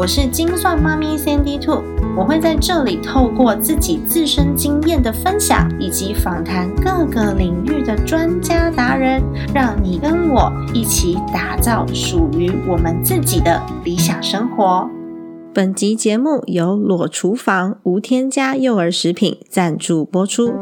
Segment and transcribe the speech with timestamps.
[0.00, 1.82] 我是精算妈咪 Sandy Two，
[2.16, 14.88] 我会在这里透过自己自身经验的分享，以及访谈各个领域的专家达人，让你跟我一起打造属于我们自己的理想生活。
[15.52, 20.54] 本集节目由裸厨房无添加幼儿食品赞助播出。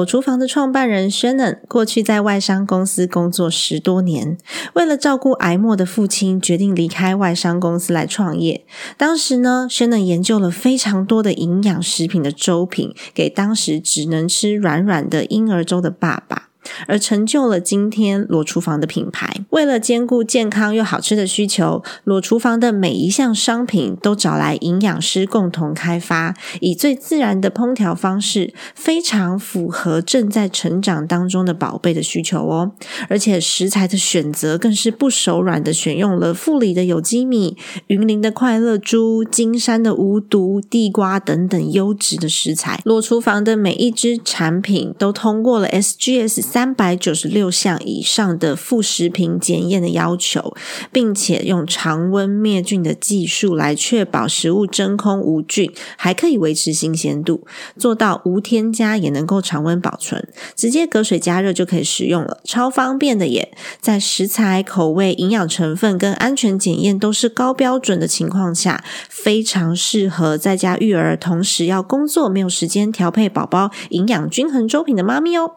[0.00, 4.38] 裸厨房的创办人 Shannon 过去在外商公司工作十多年，
[4.72, 8.64] 为了照顾癌末的父亲，决定离开外商公司来创业。
[8.96, 16.49] 当时呢，Shannon 研究了非常多的营养食品的粥品，给当时只能吃软软的婴儿粥的爸爸。
[16.86, 19.34] 而成就了今天裸厨房的品牌。
[19.50, 32.72] 为了兼顾健康又好吃的需求，裸厨房的每一项商品都找来营养师共同开发，以最自然的烹调方式，非常符合正在成长当中的宝贝的需求哦。
[33.08, 42.80] 而且食材的选择更是不手软的，选用了富里的有机米、云林的快乐猪、金山的无毒地瓜等等优质的食材。
[42.84, 46.40] 裸厨房的每一只产品都通过了 SGS。
[46.40, 50.54] 三三百九十六项以上的副食品检验的要求，
[50.92, 57.46] 并且用常温灭菌的技术来确保食物真空无菌，还可以维持新鲜度，
[57.78, 63.56] 做到无添加也能够常温保存，直接隔水加热就可以食用了，超方便的耶！
[63.80, 75.52] 在食材、口味、营养成分跟安全检验都是高标准的情况下，非常适合在家育儿，同时要工作没有时间调配宝宝营养均衡粥品的妈咪哦。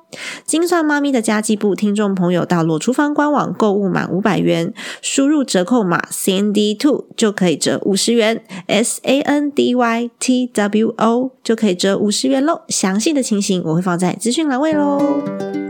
[0.45, 0.83] 精算。
[0.83, 12.62] 妈妈咪的家计部听众朋友到裸厨房官网购物满五百元，输入折扣码 C N D two 就可以折五十元，S A N D Y T W O 就可以折五十元喽。
[12.67, 15.62] 详细的情形我会放在资讯栏位喽。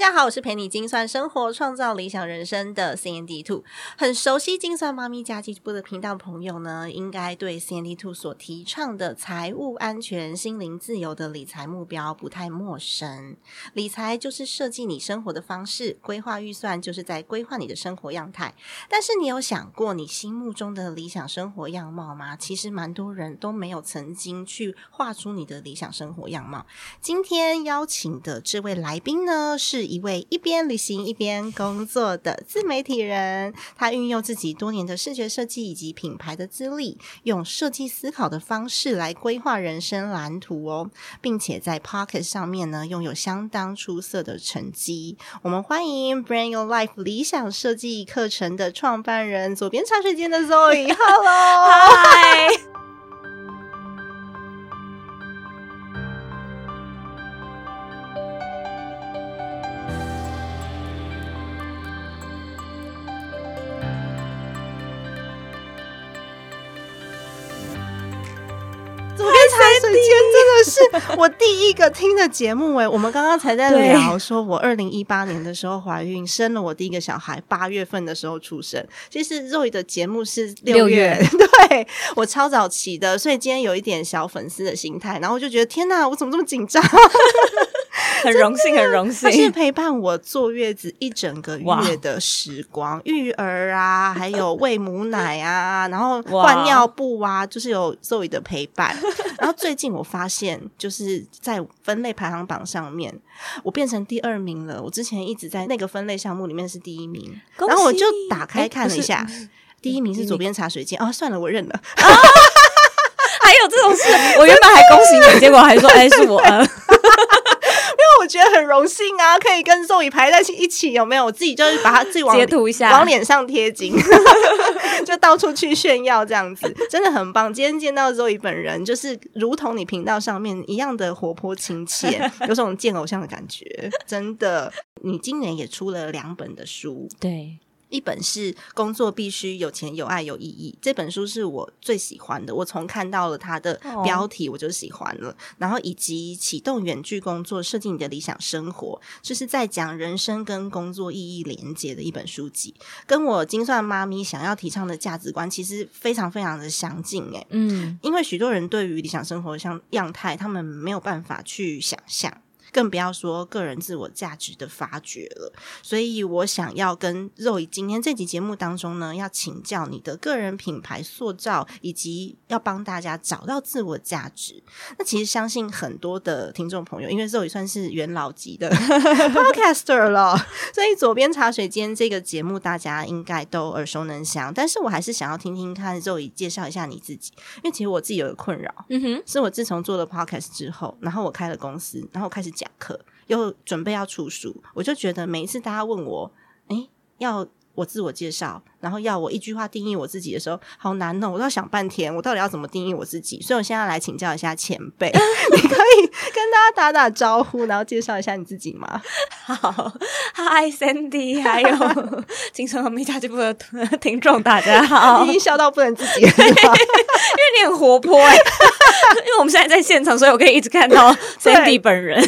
[0.00, 3.62] 大家好，我是陪你精算生活、创造理想人生的 C N D Two。
[3.98, 13.36] 很熟悉精算妈咪家计部的频道朋友呢，应该对 C N D Two 所提倡的财务安全、心灵自由的理财目标不太陌生。
[13.74, 18.54] 理财就是设计你生活的方式，规划预算就是在规划你的生活样态。
[18.88, 22.34] 但是你有想过你心目中的理想生活样貌吗？
[22.34, 26.64] 其实蛮多人都没有曾经去画出你的理想生活样貌。
[27.02, 29.89] 今天邀请的这位来宾呢，是。
[29.90, 40.90] 是一位一边旅行一边工作的自媒体人，他运用自己多年的视觉设计以及品牌的资历，用设计思考的方式来规划人生蓝图哦，
[41.20, 45.16] 并且在 Pocket 上面呢拥有相当出色的成绩。
[45.42, 52.48] 我们欢迎 Brand Your Life 理想设计课程的创办人，左边茶水间的 Zoe，Hello，嗨。
[69.92, 70.02] 间
[70.32, 72.88] 真的是我第一个听的节目哎！
[72.88, 78.84] 我们刚刚才在聊，说我二零一八年的时候怀孕，生了我第一个小孩，八月份的时候出生。
[79.08, 81.18] 其实肉 y 的节目是六月，
[81.68, 81.86] 对
[82.16, 86.82] 我超早起的，所以今天有一点小粉丝的心态，然后我就觉得天哪，我怎么这么紧张？
[88.22, 98.94] 很荣幸，很荣幸，是陪伴我坐月子一整个月的时光，育儿啊， 还有喂母奶啊，然后换尿布啊，就是有 Zoe 的陪伴。
[99.40, 103.14] 然后最近我发现，就是在分类排行榜上面，
[103.62, 104.82] 我变成第二名了。
[104.82, 109.26] 我之前一直在那个分类项目里面是第一名，然后我就打开看了一下，
[109.80, 111.00] 第一名是左边茶水间。
[111.02, 111.80] 哦，算了，我认了。
[113.42, 114.02] 还有这种事，
[114.38, 116.40] 我原本还恭喜你，结果还说哎是我。
[118.30, 121.24] 我觉得很荣幸啊，可以跟周宇排在一起，有没有？
[121.24, 123.92] 我自己就是把它自己截图一下，往脸上贴金，
[125.04, 127.52] 就到处去炫耀这样子，真的很棒。
[127.52, 133.90] 今天见到周宇本人，就是如同你频道上面一样的活泼亲切，有种见偶像的感觉。
[134.06, 134.72] 真的，
[135.02, 137.58] 你今年也出了两本的书， 对。
[137.90, 142.54] 一本是《工作必须有钱、有爱、有意义》，这本书是我最喜欢的。
[142.54, 152.74] 我从看到了它的标题我就喜欢了，然后以及启动远距工作，设计你的理想生活，就是在讲人生跟工作意义连接的一本书籍，
[153.06, 157.24] 跟我精算妈咪想要提倡的价值观其实非常非常的相近。
[157.32, 162.32] 诶，嗯因为许多人对于理想生活像样态，他们没有办法去想象。
[162.72, 165.52] 更不要说个人自我价值的发掘了，
[165.82, 174.62] 所以我想要跟肉以今天这集节目当中呢，要请教你的个人品牌塑造，以及要帮大家找到自我价值。
[174.98, 178.70] 那其实相信很多的听众朋友，因为肉姨算是元老级的
[179.34, 180.36] podcaster 了，
[180.74, 184.52] 所以左边茶水间这个节目大家应该都耳熟能详。
[184.54, 196.30] 但是我还是想要听听看肉以介绍一下你自己，因为其实我自己有个困扰，嗯哼，是我自从做了 podcast 之后，然后我开了公司，然后我开始讲课，又准备要出书，我就觉得每一次大家问我，
[196.68, 197.46] 诶，要
[197.80, 203.40] 我自我介绍，然后要我一句话定义我自己的时候，好难哦，我都要想半天，我到底要怎么定义我自己？
[203.40, 205.10] 所以我现在来请教一下前辈，
[205.56, 209.00] 你可以跟大家打打招呼，然后介绍一下你自己吗？
[209.46, 209.92] 好
[210.34, 211.68] ，Hi Sandy，还有
[212.52, 213.54] 精神和美家这部的
[213.98, 215.22] 听众，大家好。
[215.22, 221.12] 你已经笑到不能自己了，因为你很活泼哎、因为我们现在在现场，所以我可以一直看到
[221.42, 222.20] Sandy 本人，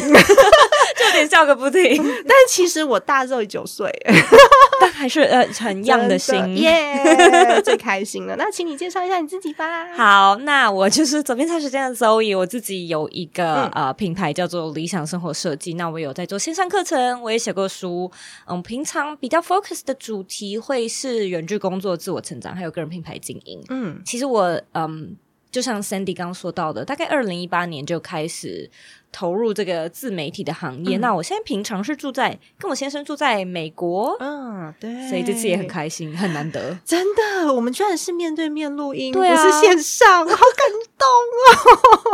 [1.13, 1.95] 点笑个不停，
[2.27, 3.89] 但其实我大肉九岁，
[4.81, 8.35] 但还是呃很样的心真耶， 最开心了。
[8.35, 9.93] 那请你介绍一下你自己吧。
[9.93, 15.73] 好，那我就是左边茶时间的 Zoe，我自己有一个、嗯呃品牌叫做理想生活设计。
[15.75, 18.11] 那我有在做线上课程，我也写过书。
[18.47, 23.63] 嗯，平常比较 focus 的主题会是远距工作、自我成长，还有个人品牌经营。
[23.69, 25.15] 嗯其实我嗯，
[25.51, 28.69] 就像 Sandy 刚刚说到的，大概二零一八年就开始
[29.13, 30.97] 投入这个自媒体的行业。
[30.97, 31.01] 嗯。
[31.01, 36.77] 那我现在平常是住在跟我先生住在美国，嗯，对，所以这次也很开心，很难得。
[36.83, 39.35] 真的，我们居然是面对面录音，对啊。
[39.35, 40.35] 不是线上，好感
[40.97, 41.07] 动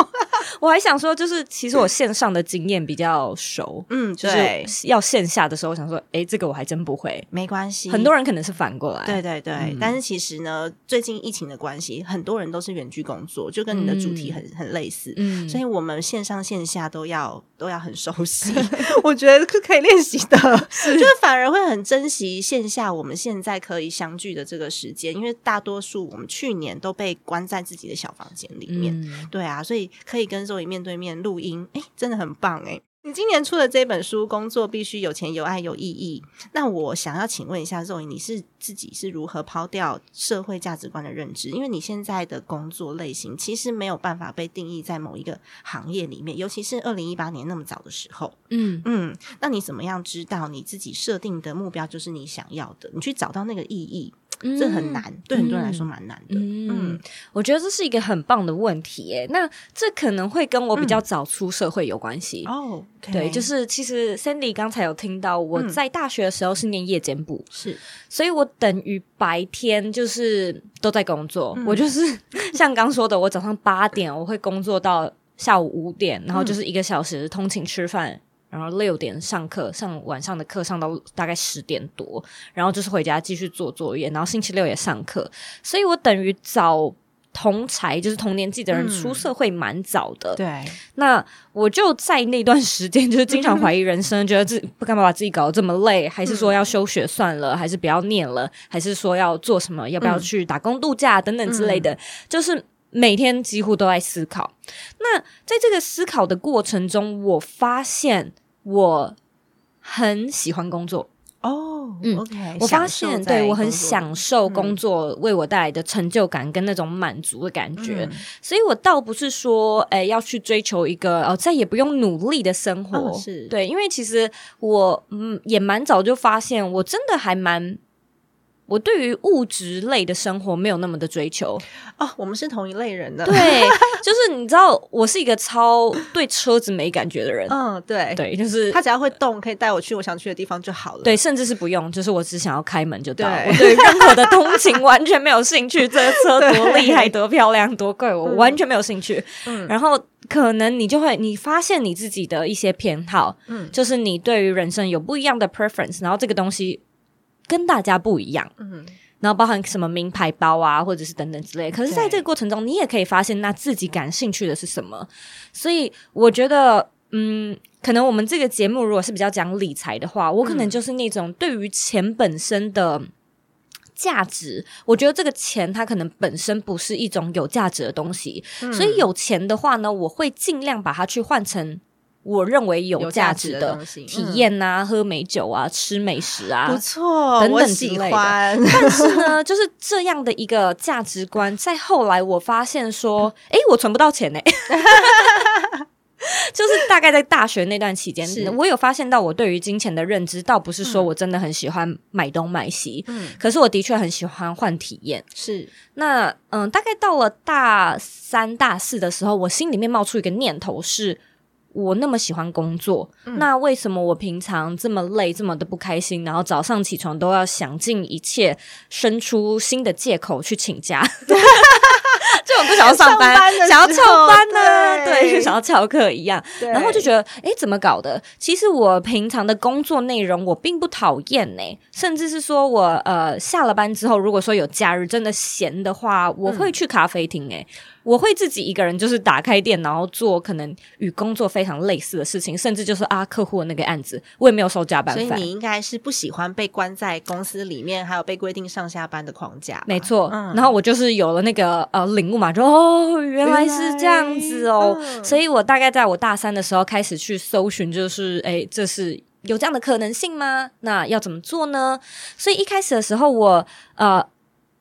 [0.04, 0.10] 哦。
[0.60, 7.26] 我还想说，就是其实我线上的经验比较熟，嗯，就对，是要线下的时候，想说，哎，这个我还真不会。
[7.30, 15.14] 没关系，很多人可能是反过来，对对对，但是其实呢，最近疫情的关系，很多人都是远距工作，就跟你的主题很、很类似。
[15.18, 18.54] 嗯，所以我们线上线下都要 都要很熟悉，
[19.04, 29.28] 我觉得是可以练习的，就是反而会很珍惜线下我们现在可以相聚的这个时间，因为大多数我们去年都被关在自己的小房间里面，嗯。
[29.30, 32.82] 对啊，所以可以跟周颖面对面录音，哎，真的很棒哎。
[33.02, 41.50] 你今年出的这本书《工作必须有钱、有爱、有意义》，那我想要请问一下周宇，你是自己是如何抛掉社会价值观的认知？
[41.50, 48.34] 因为你现在的工作类型其实没有办法被定义在某一个行业里面，尤其是二零一八年那么早的时候。
[48.50, 52.92] 嗯嗯，那你怎么样知道你自己设定的目标就是你想要的？
[52.94, 56.36] 你去找到那个意义，这很难，对很多人来说蛮难的。
[56.36, 57.00] 嗯嗯，
[57.34, 59.28] 我觉得这是一个很棒的问题耶。
[59.30, 62.46] 那这可能会跟我比较早出社会有关系。
[62.46, 67.78] 哦，对，就是其实 Sandy 刚才有听到，我嗯在大学的时候是念夜间部，是
[68.08, 71.54] 所以我等于白天就是都在工作。
[71.58, 72.02] 嗯我就是
[72.54, 78.20] 像刚说的，我早上八点我会工作到下午五点，然后就是一个小时通勤吃饭。
[78.50, 82.24] 然后六点上课，上晚上的课上到大概十点多，
[82.54, 85.30] 然后就是回家继续做作业，然后星期六也上课，
[85.62, 86.94] 所以我等于早
[87.32, 90.34] 同才就是同年纪的人嗯出社会蛮早的。
[90.36, 90.66] 对，
[90.96, 91.24] 那
[91.54, 101.96] 我就在那段时间，就是经常怀疑人生，觉得自己不干嘛把自己搞得这么累，还是说要休学算了，还是不要念了，还是说要做什么，要不要去打工度假等等之类的，
[102.28, 104.54] 就是每天几乎都在思考。
[105.00, 108.32] 那在这个思考的过程中，我发现
[108.64, 109.16] 我
[109.80, 111.10] 很喜欢工作，
[111.42, 118.12] 哦，嗯 o k 我发现，对我很享受工作为我带来的成就感跟那种满足的感觉，嗯。
[118.42, 123.48] 所以我倒不是说，哎、要去追求一个哦再也不用努力的生活，哦是。
[123.48, 124.30] 对，因为其实
[124.60, 127.78] 我嗯也蛮早就发现，我真的还蛮。
[128.70, 131.58] 我对于物质类的生活没有那么的追求，
[131.98, 133.36] 哦，我们是同一类人的，对，
[134.04, 141.04] 就是你知道，我是一个超对车子没感觉的人，嗯，对，对，就是他只要会动，可以带我去我想去的地方就好了。
[141.04, 143.28] 对，甚至是不用，就是我只想要开门就到。
[143.28, 149.24] 对我对任何的通勤完全没有兴趣，这个车多厉害、多漂亮、多贵，我完全没有兴趣。
[149.48, 156.80] 嗯然后可能你就会，你发现你自己的一些偏好，嗯就是你对于人生有不一样的 preference，然后这个东西
[157.50, 158.50] 跟大家不一样。
[158.60, 158.86] 嗯，
[159.20, 161.70] 然后包含什么名牌包啊，或者是等等之类。
[161.70, 165.06] 可是，在这个过程中，你也可以发现那自己感兴趣的是什么。
[165.52, 173.02] 所以，我觉得，嗯，可能我们这个节目如果是比较讲理财的话，我可能就是那种对于钱本身的
[173.94, 178.42] 价值，我觉得这个钱它可能本身不是一种有价值的东西，
[178.72, 181.82] 所以有钱的话呢，我会尽量把它去换成。
[182.30, 188.12] 我认为有价值的体验呐，喝美酒啊，吃美食啊，不错，等等之类的。
[188.72, 194.40] 但是呢，就是这样的一个价值观，在后来我发现说， 哎，我存不到钱呢。
[196.54, 205.24] 就是大概在大学那段期间，我有发现到我对于金钱的认知，倒不是说我真的很喜欢买东买西，嗯，可是我的确很喜欢换体验。
[205.34, 211.20] 是那嗯，大概到了大三、大四的时候，我心里面冒出一个念头是。
[211.74, 218.58] 我那么喜欢工作，那为什么我平常这么累，这么的不开心，然后早上起床都要想尽一切，
[218.90, 221.04] 生出新的借口去请假？
[222.46, 223.36] 就我不想要上班，
[223.68, 225.06] 想要翘班呢？
[225.06, 226.44] 对，就想要翘课一样。
[226.62, 228.22] 然后就觉得，哎，怎么搞的？
[228.40, 237.66] 其实我平常的工作内容我并不讨厌呢，甚至是说我呃下了班之后，如果说有假日真的闲的话，我会去咖啡厅哎。
[238.10, 245.28] 我会自己一个人，就是打开电脑做可能与工作非常类似的事情，甚至就是啊客户的那个案子，我也没有收加班费。
[245.28, 249.84] 所以你应该是不喜欢被关在公司里面，还有被规定上下班的框架。
[249.86, 260.72] 没错，嗯然后我就是有了那个呃领悟嘛，就哦原来是这样子哦，所以我大概在我大三的时候开始去搜寻，就是哎这是有这样的可能性吗？
[260.80, 262.00] 那要怎么做呢？
[262.36, 264.26] 所以一开始的时候，我呃。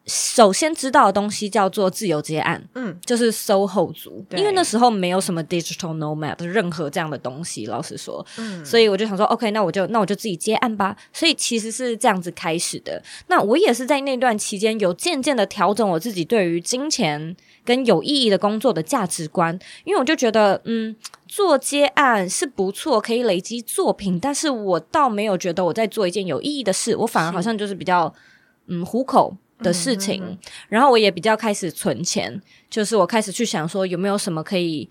[0.08, 10.96] 首先知道的东西叫做自由接案，嗯，就是 SOHO 族，因为那时候没有什么 digital nomad 任何这样的东西，老实说，嗯，所以我就想说，OK，那我就那我就自己接案吧。
[11.12, 13.02] 所以其实是这样子开始的。
[13.26, 20.96] 那我也是在那段期间有渐渐的调整我自己对于金钱跟有意义的工作的价值观，因为我就觉得，嗯，
[21.26, 28.14] 做接案是不错，可以累积作品，但是我倒没有觉得我在做一件有意义的事，我反而好像就是比较，
[28.68, 29.36] 嗯，糊口。
[29.58, 30.38] 的事情，
[30.68, 34.88] 然后我也比较开始存钱，就是我开始去想说有没有什么可以，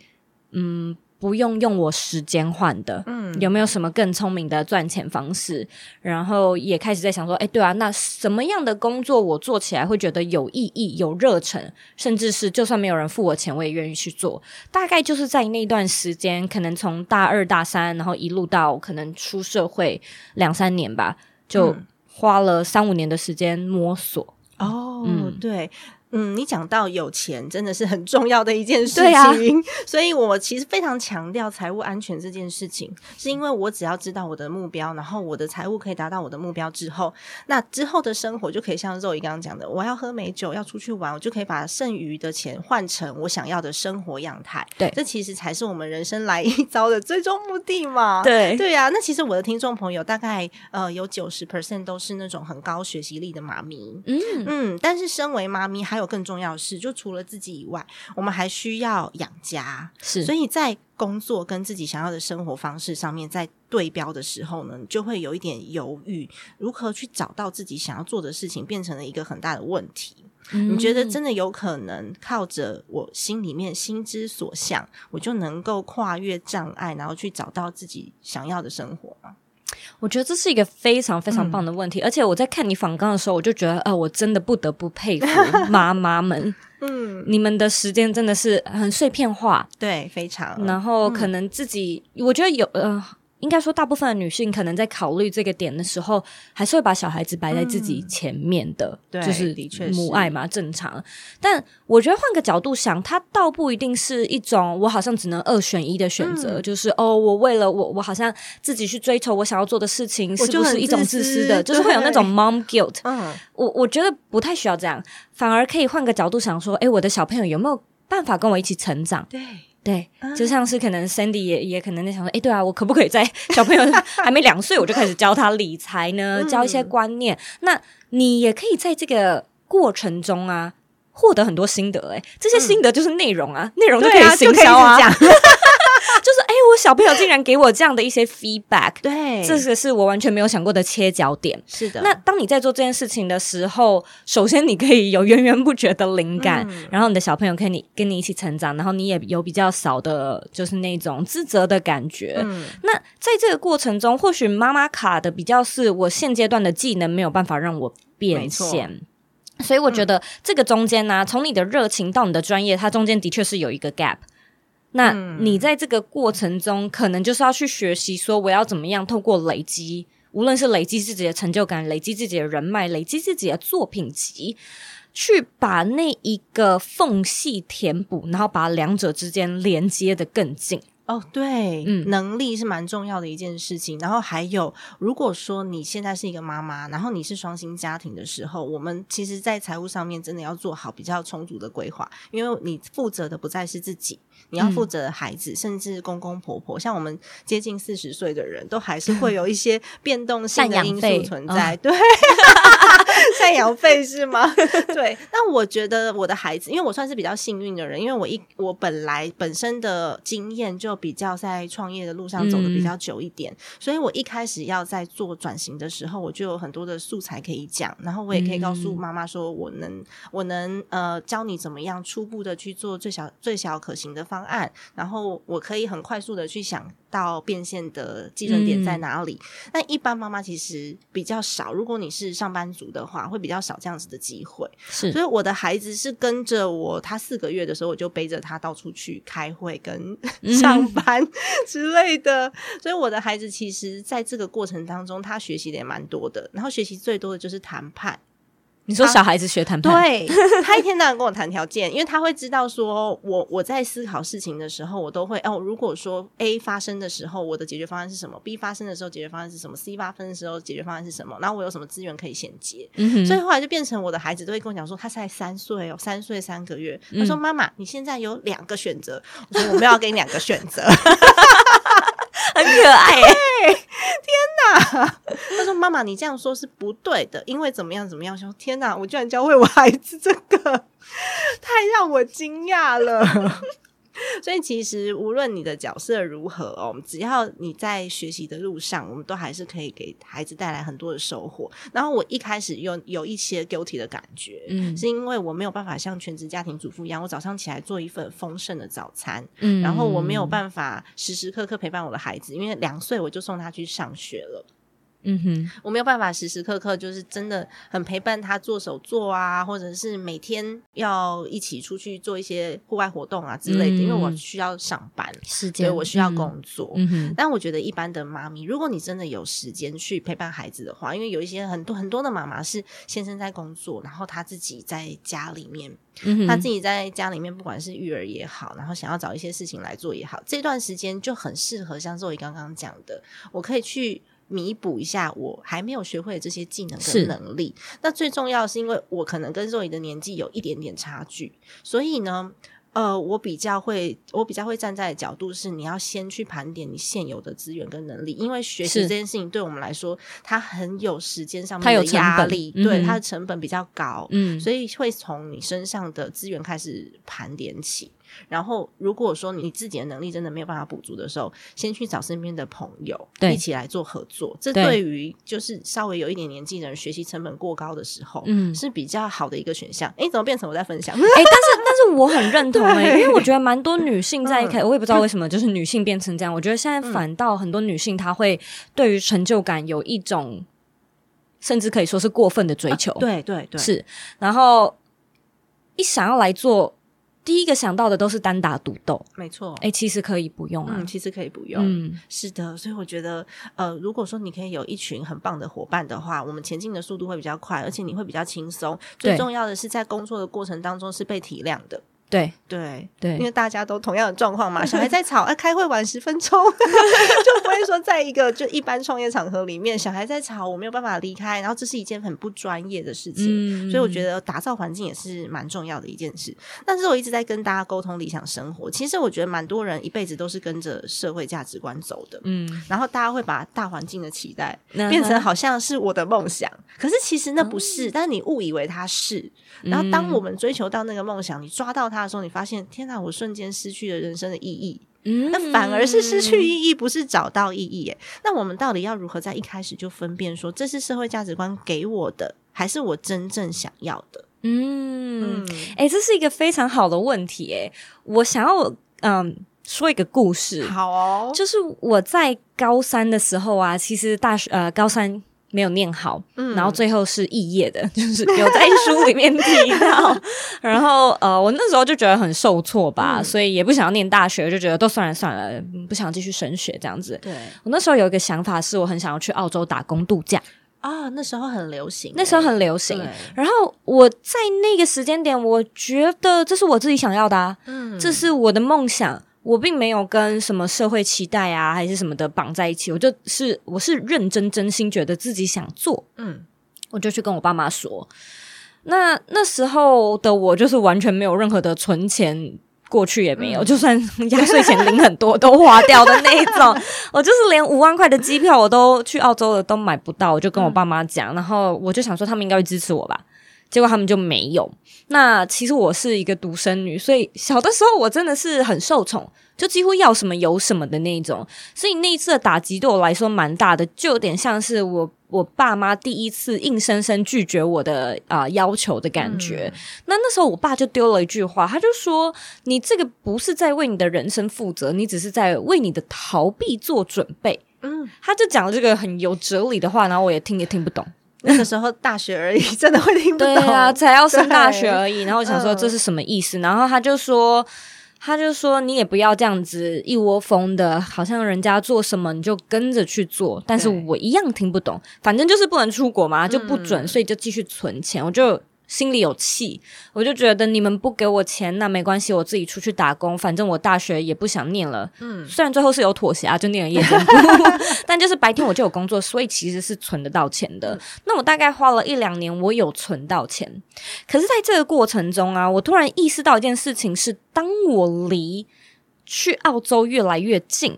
[0.51, 5.67] 嗯，不用用我时间换的，嗯，有没有什么更聪明的赚钱方式？
[6.01, 14.41] 然后也开始在想说，哎，对啊，那什么样的工作我做起来会觉得有意义、有热忱，甚至是就算没有人付我钱，我也愿意去做。
[14.71, 19.99] 大概就是在那段时间，可能从大二、大三，然后一路到可能出社会
[20.35, 21.75] 两三年吧，就
[22.07, 24.35] 花了三五年的时间摸索。
[24.57, 25.69] 哦，对。
[26.11, 29.01] 嗯，你讲到有钱真的是很重要的一件事
[29.35, 37.13] 情， 所以我其实非常强调财务安全这件事情，是因为我只要知道我的目标，然后我的财务可以达到我的目标之后，
[37.47, 44.65] 那之后的生活就可以像肉姨刚刚讲的，我要喝美酒，要出去玩，我就可以把剩余的钱换成我想要的生活样态。
[44.77, 48.23] 对，这其实才是我们人生来一遭的最终目的嘛。
[48.23, 48.87] 对，对呀。
[48.87, 55.96] 那其实我的听众朋友大概呃有九十 percent 都是那种很高学习力的妈咪，嗯嗯，但是身为妈咪还。
[55.97, 57.83] 还有更重要的事，就除了自己以外，
[58.15, 59.91] 我们还需要养家。
[59.99, 70.15] 是，所以在工作跟自己想要的生活方式上面，在对标的时候呢，就会有一点犹豫，如何去找到自己想要做的事情，变成了一个很大的问题。
[70.51, 79.35] 你觉得真的有可能靠着我心里面心之所向，我就能够跨越障碍，然后去找到自己想要的生活吗？
[79.99, 85.27] 我觉得这是一个非常非常棒的问题，而且我在看你访纲的时候，我就觉得，呃，我真的不得不佩服
[85.69, 93.03] 妈妈们，嗯，你们的时间真的是很碎片化，对，非常，然后可能自己，我觉得有，呃。
[93.39, 99.55] 应该说，大部分的女性可能在考虑这个点的时候，还是会把小孩子摆在自己前面的，就是
[99.93, 101.03] 母爱嘛，正常。
[101.39, 111.61] 但我觉得换个角度想，它倒不一定是一种我好像只能二选一的选择，就是哦，我为了我，我好像自己去追求我想要做的事情，是不是一种自私的？
[111.63, 112.99] 就是会有那种 mom guilt。
[113.03, 119.27] 嗯，我我觉得不太需要这样，反而可以换个角度想说，哎，我的小朋友有没有办法跟我一起成长？
[119.29, 119.39] 对。
[119.87, 123.81] 对，就像是可能 Sandy 也也可能在想说，哎，对啊，我可不可以在小朋友
[124.21, 126.43] 还没两岁，我就开始教他理财呢？
[126.43, 127.39] 教一些观念。
[127.61, 127.79] 那
[128.09, 130.73] 你也可以在这个过程中啊，
[131.11, 132.11] 获得很多心得。
[132.11, 134.99] 哎，这些心得就是内容啊，内容就可以行销啊。
[136.21, 141.61] 就是哎，我小朋友竟然给我这样的一些 feedback，对，这个是我完全没有想过的切角点。
[141.65, 152.45] 是的，那当你在做这件事情的时候，首先你可以有源源不绝的灵感，然后你的小朋友可以跟你一起成长，然后你也有比较少的，就是那种自责的感觉。
[152.83, 159.01] 那在这个过程中，或许妈妈卡的比较是我现阶段的技能没有办法让我变现，
[159.59, 164.17] 所以我觉得这个中间呢，从你的热情到你的专业，它中间的确是有一个 gap。
[164.97, 174.57] 那你在这个过程中，可能就是要去学习，说我要怎么样透过累积无论是累积自己的成就感、累积自己的人脉、累积自己的作品集，
[175.13, 180.81] 去把那一个缝隙填补，然后把两者之间连接的更近。
[181.07, 183.97] 哦，对，嗯能力是蛮重要的一件事情。
[183.97, 196.79] 然后还有，如果说你现在是一个妈妈，然后你是双薪家庭的时候，我们其实，在财务上面真的要做好比较充足的规划，因为你负责的不再是自己，你要负责孩子，甚至公公婆婆。
[196.79, 201.75] 像我们接近四十岁的人，都还是 会有一些变动性的因素存在。
[201.77, 201.91] 对，
[203.39, 204.53] 赡养费是吗？
[204.93, 205.17] 对。
[205.31, 229.39] 那我觉得我的孩子，因为我算是比较幸运的人，因为我一我本来本身的经验就比较在创业的路上走的比较久一点，所以我一开始要在做转型的时候，我就有很多的素材可以讲，然后我也可以告诉妈妈说，我能我能呃教你怎么样初步的去做最小最小可行的方案，然后我可以很快速的去想到变现的基准点在哪里。
[229.71, 234.69] 但一般妈妈其实比较少，如果你是上班族的话，会比较少这样子的机会。
[234.89, 240.17] 是所以我的孩子是跟着我，他四个月的时候，我就背着他到处去开会跟
[240.59, 241.25] 上班
[241.67, 242.51] 之类的。
[242.81, 246.49] 所以我的孩子其实在这个过程当中，他学习的也蛮多的。
[246.53, 248.19] 然后学习最多的就是谈判，
[248.87, 250.25] 你说小孩子学谈判，对
[250.63, 261.37] 他一天到晚跟我谈条件，因为他会知道说我我在思考事情的时候，我都会哦，如果说 A 发生的时候，我的解决方案是什么；B 发生的时候，解决方案是什么；C 发生的时候，解决方案是什么。
[261.41, 262.89] 然后我有什么资源可以衔接。
[262.95, 266.97] 嗯，所以后来就变成我的孩子都会跟我讲说，他才三岁哦，三岁三个月。
[267.11, 270.81] 他说：“妈妈，你现在有两个选择。”我说：“我没有要给你两个选择。
[272.55, 275.19] 很可爱天哪。
[275.57, 280.57] 他说：“妈妈，你这样说是不对的，因为怎么样怎么样。”说：“天哪，我居然教会我孩子这个，
[281.61, 283.61] 太让我惊讶了。”
[284.43, 291.69] 所以其实无论你的角色如何哦，只要你在学习的路上，我们都还是可以给孩子带来很多的收获。
[291.93, 304.65] 然后我一开始有有一些 guilty 的感觉，嗯是因为我没有办法像全职家庭主妇一样，我早上起来做一份丰盛的早餐，嗯然后我没有办法时时刻刻陪伴我的孩子，因为两岁我就送他去上学了。
[305.23, 316.93] 嗯哼，我没有办法时时刻刻就是真的很陪伴他做手作啊，或者是每天要一起出去做一些户外活动啊之类的，嗯因为我需要上班，时间所以我需要工作。
[316.95, 325.91] 嗯哼，但我觉得一般的妈咪，如果你真的有时间去陪伴孩子的话，因为有一些很多很多的妈妈是先生在工作，然后她自己在家里面，
[326.23, 334.21] 嗯她自己在家里面，不管是育儿也好，然后想要找一些事情来做也好，这段时间就很适合像周怡刚刚讲的，我可以去。
[334.47, 337.73] 弥补一下我还没有学会的这些技能是跟能力。
[338.01, 342.51] 那最重要的是，因为我可能跟若怡的年纪有一点点差距，所以呢，
[342.93, 358.11] 呃，我比较会，我比较会站在的角度是，你要先去盘点你现有的资源跟能力，因为学习这件事情对我们来说，它很有时间上面的压力，对它的成本比较高，嗯，所以会从你身上的资源开始盘点起。
[358.47, 364.55] 然后，如果说你自己的能力真的没有办法补足的时候，先去找身边的朋友对一起来做合作。
[364.59, 370.13] 这对对于就是稍微有一点年纪的人，学习成本过高的时候，嗯是比较好的一个选项。
[370.17, 371.15] 诶，怎么变成我在分享？
[371.15, 376.53] 哎、但是但是我很认同 哎、对因为我觉得蛮多女性在一嗯开，我也不知道为什么，就是女性变成这样。
[376.53, 378.59] 我觉得现在反倒很多女性她会
[378.95, 380.63] 对于成就感有一种，
[381.59, 383.11] 甚至可以说是过分的追求。
[383.19, 384.05] 对对对，是，
[384.39, 384.95] 然后
[385.95, 386.93] 一想要来做，
[387.47, 389.25] 第一个想到的都是单打独斗。
[389.37, 389.73] 没错。
[389.79, 391.07] 哎、其实可以不用啊嗯，。
[391.07, 391.81] 其实可以不用。
[391.81, 393.45] 嗯是的，所以我觉得，
[393.77, 398.99] 呃，如果说你可以有一群很棒的伙伴的话，我们前进的速度会比较快，而且你会比较轻松。
[399.17, 402.01] 最重要的是，在工作的过程当中是被体谅的。
[402.29, 413.45] 对对，对因为大家都同样的状况嘛， 小孩在吵，啊，开会晚十分钟， 就不会说在一个就一般创业场合里面，小孩在吵，我没有办法离开，然后这是一件很不专业的事情。
[413.47, 416.55] 嗯所以我觉得打造环境也是蛮重要的一件事。
[416.85, 422.41] 但是我一直在跟大家沟通理想生活，其实我觉得蛮多人一辈子都是跟着社会价值观走的。
[422.43, 424.77] 嗯，然后大家会把大环境的期待
[425.09, 429.49] 变成好像是我的梦想，可是其实那不是，但是你误以为它是。
[429.83, 435.01] 然后当我们追求到那个梦想，你抓到它的时候，你发现天哪，我瞬间失去了人生的意义。
[435.29, 438.03] 嗯那反而是失去意义，不是找到意义。
[438.03, 438.17] 耶。
[438.45, 444.45] 那我们到底要如何在一开始就分辨说这是社会价值观给我的，还是我真正想要的？
[444.63, 447.91] 嗯，哎、这是一个非常好的问题、哎，
[448.23, 460.35] 我想要嗯说一个故事，好哦，就是我在高三的时候啊，其实大学呃高三没有念好，嗯然后最后是肄业的， 就是有在书里面提到。
[460.81, 467.37] 然后呃，我那时候就觉得很受挫吧，嗯所以也不想要念大学，就觉得都算了算了，嗯不想继续升学这样子。
[467.41, 467.51] 对
[467.83, 470.61] 我那时候有一个想法，是我很想要去澳洲打工度假，
[471.01, 473.21] 啊，那时候很流行欸，那时候很流行。
[473.53, 479.43] 然后我在那个时间点，我觉得这是我自己想要的啊，嗯这是我的梦想。
[479.67, 486.65] 我并没有跟什么社会期待啊，还是什么的绑在一起，我就是我是认真真心觉得自己想做，嗯
[487.11, 488.25] 我就去跟我爸妈说。
[489.03, 492.77] 那那时候的我就是完全没有任何的存钱，
[493.09, 494.17] 过去也没有，就算
[494.51, 497.01] 压岁钱领很多都花掉的那一种。
[497.33, 503.37] 我就是连五万块的机票我都去澳洲了都买不到，我就跟我爸妈讲，然后我就想说他们应该会支持我吧。
[503.89, 504.89] 结果他们就没有。
[505.29, 511.65] 那其实我是一个独生女，所以小的时候我真的是很受宠，就几乎要什么有什么的那种。
[511.93, 519.91] 所以那一次的打击对我来说蛮大的，就有点像是我我爸妈第一次硬生生拒绝我的啊、呃要求的感觉。
[520.25, 522.53] 那那时候我爸就丢了一句话，他就说
[522.85, 531.25] ：“你这个不是在为你的人生负责，你只是在为你的逃避做准备。”嗯，他就讲了这个很有哲理的话，然后我也听也听不懂。
[531.63, 533.75] 那个时候大学而已， 真的会听不懂。
[533.75, 535.41] 对啊，才要上大学而已。
[535.43, 536.79] 然后我想说嗯这是什么意思？
[536.79, 537.85] 然后他就说。
[538.39, 543.83] 他就说：“你也不要这样子一窝蜂的，好像人家做什么你就跟着去做。
[543.87, 548.45] 但是我一样听不懂，反正就是不能出国嘛，就不准，嗯所以就继续存钱。
[548.45, 549.99] 我就心里有气，
[550.33, 555.29] 我就觉得你们不给我钱，那没关系，我自己出去打工，反正我大学也不想念了。
[555.39, 557.53] 嗯虽然最后是有妥协啊，就念了夜间部，
[558.27, 561.17] 但就是白天我就有工作，所以其实是存得到钱的。
[561.45, 564.03] 那我大概花了一两年，我有存到钱。
[564.47, 568.85] 可是在这个过程中啊，我突然意识到一件事情是，当我离
[569.45, 571.17] 去澳洲越来越近。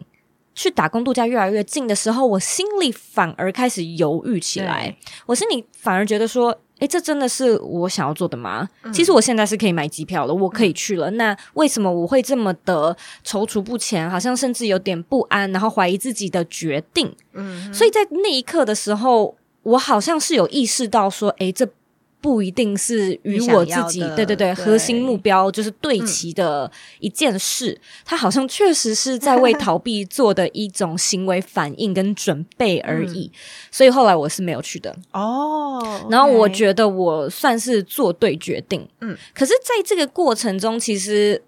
[0.56, 4.94] 去打工度假越来越近的时候，我心里反而开始犹豫起来。
[5.26, 8.68] 我心里反而觉得说，诶，这真的是我想要做的吗？
[8.94, 11.10] 其实我现在是可以买机票了，我可以去了。
[11.12, 14.10] 那为什么我会这么的踌躇不前？
[14.10, 17.14] 好像甚至有点不安，然后怀疑自己的决定。
[17.34, 21.68] 嗯，所以在那一刻的时候，我好像是有意识到说，诶，这
[22.22, 24.54] 不一定是与我自己对对对对。
[24.54, 33.32] 核心目标就是对齐的一件事，它好像确实是在为逃避 做的一种行为反应跟准备而已。
[33.72, 34.96] 所以后来我是没有去的。
[35.12, 41.42] 哦，然后我觉得我算是做对决定，嗯嗯，可是在这个过程中，其实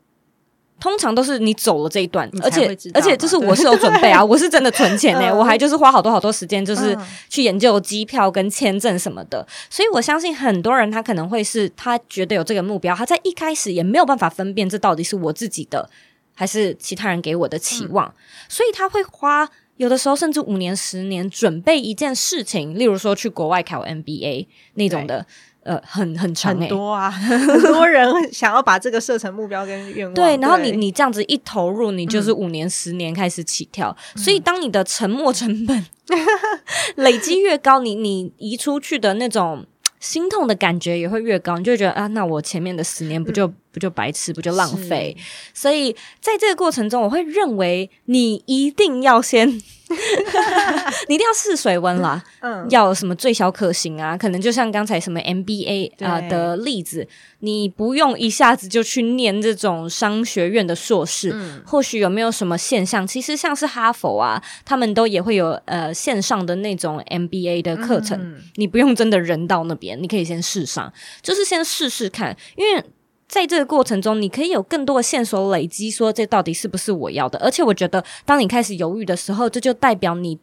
[0.81, 5.37] 通常都是你走了这一段而且而且就是我是有准备啊， 我是真的存钱呢、嗯。
[5.37, 7.07] 我还就是花好多好多时间，就是嗯。
[7.29, 15.87] 去研究机票跟签证什么的，所以我相信很多人他可能会是他觉得有这个目标，他在一开始也没有办法分辨这到底是我自己的
[16.33, 18.13] 还是其他人给我的期望，嗯。
[18.49, 19.47] 所以他会花。
[19.77, 25.25] 有的时候甚至五年、十年准备一件事情，例如说去国外考 MBA 那种的，
[25.63, 30.13] 呃，很很长、欸、很多啊， 很多人想要把这个设成目标跟愿望。
[30.15, 33.95] 对，然后你你这样子一投入，你就是五年、十年开始起跳。
[34.15, 35.85] 所以当你的沉没成本
[36.95, 39.63] 累积越高，你你移出去的那种
[39.99, 45.15] 心痛的感觉也会越高，你就会觉得啊，那我前面的十年不就、不就白吃，不就浪费？
[45.53, 49.61] 所以在这个过程中，我会认为你一定要先，
[51.07, 52.23] 你一定要试水温啦。
[52.39, 54.17] 嗯，要什么最小可行啊？
[54.17, 57.07] 可能就像刚才什么 MBA 啊、对的例子，
[57.39, 63.05] 你不用一下子就去念这种商学院的硕士，嗯或许有没有什么现象？
[63.05, 72.83] 其实像是哈佛啊，他们都也会有呃线上的那种 MBA 的课程，嗯你不用真的人到那边，你可以先试上，就是先试试看，因为。
[73.31, 77.39] 在这个过程中，你可以有更多的线索累积，说这到底是不是我要的。
[77.39, 80.37] 而且，我觉得当你开始犹豫的时候，这就代表你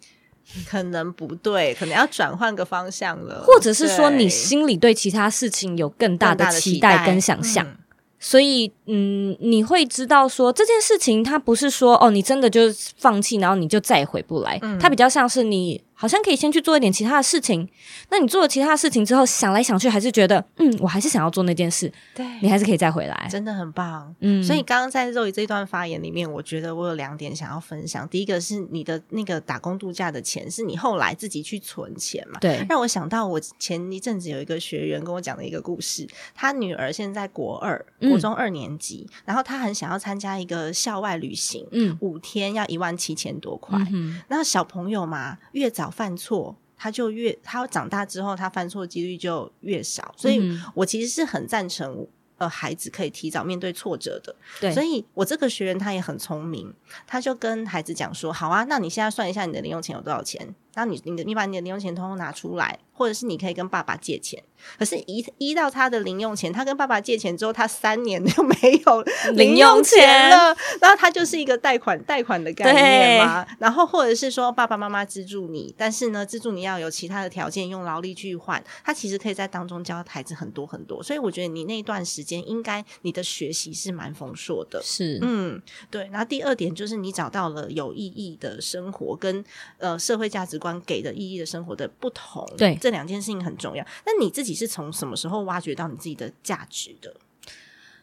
[0.67, 7.77] 可能不对，可能要转换个方向了，或者是说你心里对其他事情有更大的期期待跟想象，嗯。
[8.19, 12.63] 所以嗯，你会知道说这件事情它不是说哦，你真的就
[12.97, 14.79] 放弃，然后你就再也回不来，嗯。
[14.79, 17.69] 它比较像是你好像可以先去做一点其他的事情，
[18.09, 24.15] 那你做了其他的事情之后，想来想去还是觉得嗯，我还是想要做那件事，对，你还是可以再回来，真的很棒。
[24.21, 28.09] 嗯，所以刚刚在肉姨这一段发言里面，我觉得我有两点想要分享。
[28.09, 32.39] 第一个是你的那个打工度假的钱，是你后来自己去存钱嘛？
[32.39, 38.09] 对，让我想到我前一阵子有一个学员跟我讲的一个故事，他女儿现在国二，嗯。
[38.11, 41.97] 国中二年级，然后他很想要参加一个校外旅行，嗯。
[42.01, 43.79] 五天要一万七千多块。
[43.79, 44.21] 嗯哼。
[44.29, 50.15] 那小朋友嘛，越早犯错，他就越他长大之后，他犯错几率就越少。
[50.17, 52.07] 所以嗯我其实是很赞成。
[52.39, 56.73] 呃，孩子可以提早面对挫折的，对，所以我这个学员他也很聪明，
[57.05, 64.41] 他就跟孩子讲说：“好啊，那你现在算一下你的零用钱有多少钱，然后你你的你把你的零用钱通通拿出来，或者是你可以跟爸爸借钱。
[64.79, 68.55] 可是依依到他的零用钱，他跟爸爸借钱之后，他三年就 没
[68.87, 69.03] 有
[69.35, 73.45] 零用钱钱了，然后他就是一个贷款贷款的概念嘛。
[73.59, 81.03] 然后或者是说爸爸妈妈资助你，但是呢，资助你要有其他的条件，用劳力去换，他其实可以在当中教孩子很多很多。
[81.03, 84.81] 所以我觉得你那段时间应该你的学习是蛮丰硕的。
[84.85, 85.61] 是，嗯，
[85.91, 86.09] 对。
[86.13, 89.45] 然后第二点就是你找到了有意义的生活跟
[89.79, 93.85] 呃社会价值观给的意义的生活的不同，对这两件事情很重要。
[94.07, 97.15] 那你自己是从什么时候挖掘到你自己的价值的？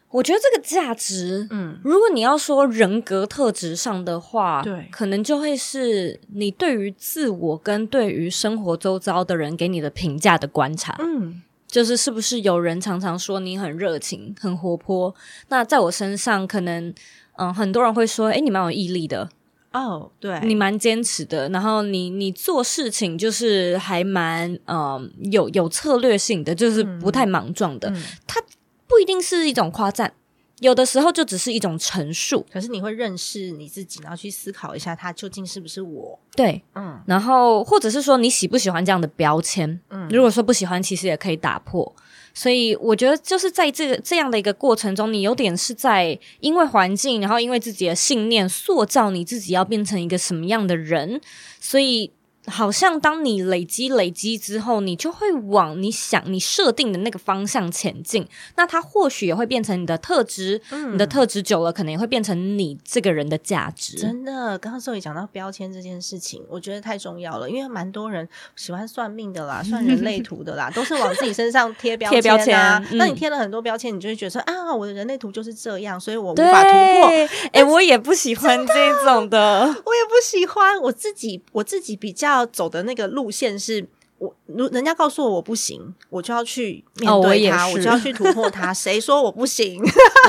[0.08, 10.96] 我觉得这个价值，嗯，如果你要说人格特质上的话，对可能就会是你对于自我跟对于生活周遭的人给你的评价的观察。
[11.00, 15.12] 嗯，就是是不是有人常常说你很热情、很活泼？
[15.48, 16.94] 那在我身上，可能
[17.36, 19.28] 嗯，很多人会说，诶，你蛮有毅力的，
[19.76, 27.90] 哦，对，你蛮坚持的，然后你你做事情就是还蛮嗯有有策略性的，就是不太莽撞的。
[27.90, 28.40] 嗯它
[28.88, 30.14] 不一定是一种夸赞，
[30.60, 32.46] 有的时候就只是一种陈述。
[32.50, 36.18] 可是你会认识你自己，然后去思考一下，他究竟是不是我？
[36.34, 39.78] 对，嗯然后或者是说你喜不喜欢这样的标签？
[39.90, 41.94] 嗯如果说不喜欢，其实也可以打破。
[42.38, 51.22] 所以我觉得就是在这个这样的一个过程中，你有点是在因为环境，然后因为自己的信念塑造你自己要变成一个什么样的人，
[51.58, 52.12] 所以。
[52.46, 58.26] 好像当你累积累积之后，你就会往你想你设定的那个方向前进。
[58.56, 60.60] 那它或许也会变成你的特质，
[60.92, 63.98] 你的特质久了，可能也会变成你这个人的价值。
[63.98, 72.82] 真的，刚刚寿宇讲到标签这件事情，我觉得太重要了，因为蛮多人喜欢算命的啦， 算人类图的啦，都是往自己身上贴标贴标签啊。
[72.90, 77.08] 嗯那你贴了很多标签，你就会觉得说啊，我的人类图就是这样，所以我无法突破。
[77.08, 79.60] 对，哎、我也不喜欢这种的。
[79.66, 83.86] 我也不喜欢我自己，我自己比较走的那个路线是。
[84.18, 88.72] 我如人家告诉我我不行，我就要去面对它，也是我就要去突破他。
[88.72, 89.78] 谁说我不行？